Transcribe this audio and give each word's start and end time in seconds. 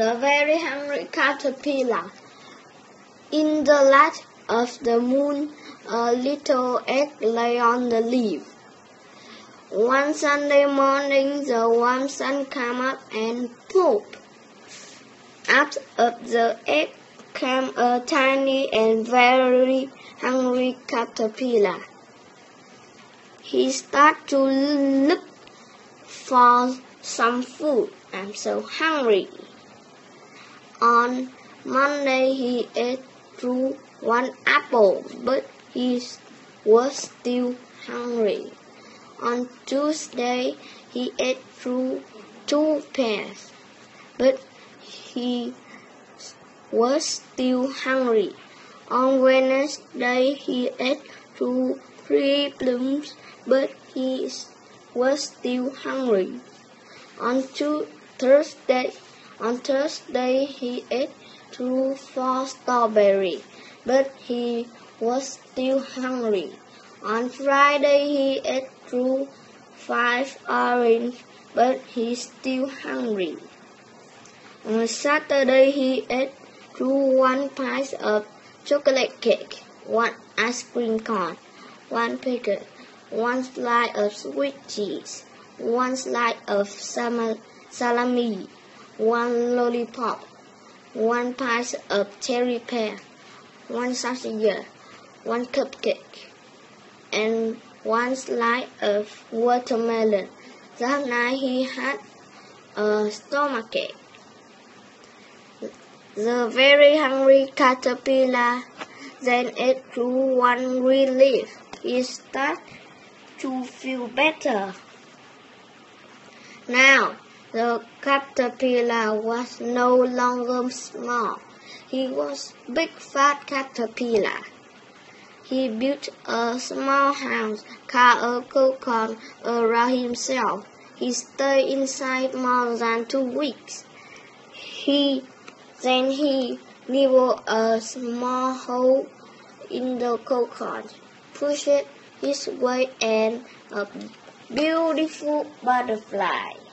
The 0.00 0.14
very 0.14 0.60
hungry 0.60 1.08
caterpillar. 1.10 2.12
In 3.32 3.64
the 3.64 3.82
light 3.82 4.24
of 4.48 4.78
the 4.78 5.00
moon, 5.00 5.52
a 5.88 6.12
little 6.12 6.80
egg 6.86 7.20
lay 7.20 7.58
on 7.58 7.88
the 7.88 8.00
leaf. 8.00 8.44
One 9.70 10.14
Sunday 10.14 10.66
morning, 10.66 11.46
the 11.46 11.68
warm 11.68 12.08
sun 12.08 12.46
came 12.46 12.80
up 12.80 13.00
and 13.12 13.50
poof! 13.70 15.02
Out 15.48 15.76
of 15.98 16.30
the 16.30 16.60
egg 16.68 16.90
came 17.34 17.76
a 17.76 17.98
tiny 17.98 18.72
and 18.72 19.04
very 19.04 19.90
hungry 20.20 20.78
caterpillar. 20.86 21.80
He 23.42 23.72
started 23.72 24.28
to 24.28 24.38
look 24.38 25.24
for 26.04 26.76
some 27.02 27.42
food. 27.42 27.90
I'm 28.12 28.36
so 28.36 28.62
hungry. 28.62 29.28
On 30.80 31.32
Monday 31.64 32.32
he 32.34 32.68
ate 32.76 33.02
through 33.36 33.76
one 34.00 34.30
apple, 34.46 35.04
but 35.24 35.44
he 35.72 36.00
was 36.64 36.96
still 36.96 37.56
hungry. 37.84 38.52
On 39.20 39.48
Tuesday 39.66 40.54
he 40.90 41.12
ate 41.18 41.42
through 41.50 42.04
two 42.46 42.80
pears, 42.92 43.52
but 44.18 44.38
he 44.80 45.52
was 46.70 47.04
still 47.04 47.72
hungry. 47.72 48.32
On 48.88 49.20
Wednesday 49.20 50.34
he 50.34 50.70
ate 50.78 51.02
through 51.34 51.80
three 52.06 52.54
plums, 52.56 53.16
but 53.48 53.70
he 53.92 54.30
was 54.94 55.24
still 55.24 55.74
hungry. 55.74 56.40
On 57.18 57.42
Thursday 57.42 58.92
on 59.40 59.58
Thursday 59.58 60.44
he 60.44 60.84
ate 60.90 61.10
two 61.52 61.94
four 61.94 62.46
strawberries, 62.46 63.42
but 63.86 64.12
he 64.16 64.66
was 65.00 65.38
still 65.38 65.80
hungry. 65.80 66.52
On 67.02 67.28
Friday 67.28 68.08
he 68.08 68.38
ate 68.38 68.68
two 68.88 69.28
five 69.74 70.36
oranges, 70.48 71.22
but 71.54 71.80
he's 71.94 72.22
still 72.22 72.68
hungry. 72.68 73.36
On 74.64 74.86
Saturday 74.88 75.70
he 75.70 76.04
ate 76.10 76.32
two 76.76 77.16
one 77.16 77.48
pint 77.48 77.94
of 77.94 78.26
chocolate 78.64 79.20
cake, 79.20 79.62
one 79.86 80.14
ice 80.36 80.62
cream 80.64 80.98
cone, 81.00 81.36
one 81.88 82.18
pickle, 82.18 82.62
one 83.10 83.42
slice 83.44 83.96
of 83.96 84.12
sweet 84.12 84.56
cheese, 84.68 85.24
one 85.58 85.96
slice 85.96 86.36
of 86.46 86.68
salami, 86.68 88.48
one 88.98 89.54
lollipop, 89.54 90.24
one 90.92 91.32
piece 91.32 91.74
of 91.88 92.18
cherry 92.20 92.58
pear, 92.58 92.96
one 93.68 93.94
sausage, 93.94 94.66
one 95.22 95.46
cupcake, 95.46 96.26
and 97.12 97.56
one 97.84 98.16
slice 98.16 98.66
of 98.82 99.24
watermelon. 99.30 100.28
That 100.78 101.06
night 101.06 101.38
he 101.38 101.62
had 101.62 102.00
a 102.76 103.10
stomachache. 103.10 103.94
The 106.16 106.48
very 106.48 106.96
hungry 106.96 107.52
caterpillar 107.54 108.64
then 109.22 109.52
ate 109.56 109.92
through 109.92 110.36
one 110.36 110.80
green 110.80 111.16
leaf. 111.18 111.56
He 111.82 112.02
started 112.02 112.64
to 113.38 113.64
feel 113.64 114.08
better. 114.08 114.74
Now, 116.66 117.16
the 117.52 117.82
caterpillar 118.02 119.20
was 119.20 119.60
no 119.60 119.96
longer 119.96 120.70
small. 120.70 121.40
He 121.88 122.06
was 122.08 122.52
big 122.70 122.90
fat 122.90 123.46
caterpillar. 123.46 124.40
He 125.44 125.68
built 125.68 126.10
a 126.26 126.60
small 126.60 127.14
house, 127.14 127.64
carved 127.86 128.22
a 128.22 128.48
cocoon 128.48 129.16
around 129.44 129.98
himself. 129.98 130.66
He 130.96 131.12
stayed 131.12 131.72
inside 131.72 132.34
more 132.34 132.76
than 132.76 133.06
two 133.06 133.24
weeks. 133.24 133.84
He 134.52 135.22
then 135.82 136.10
he 136.10 136.58
nibbled 136.86 137.40
a 137.46 137.80
small 137.80 138.52
hole 138.52 139.08
in 139.70 139.98
the 139.98 140.18
cocoon, 140.18 140.82
pushed 141.32 141.68
his 142.20 142.48
way 142.48 142.90
and 143.00 143.46
a 143.72 143.86
beautiful 144.52 145.46
butterfly. 145.62 146.67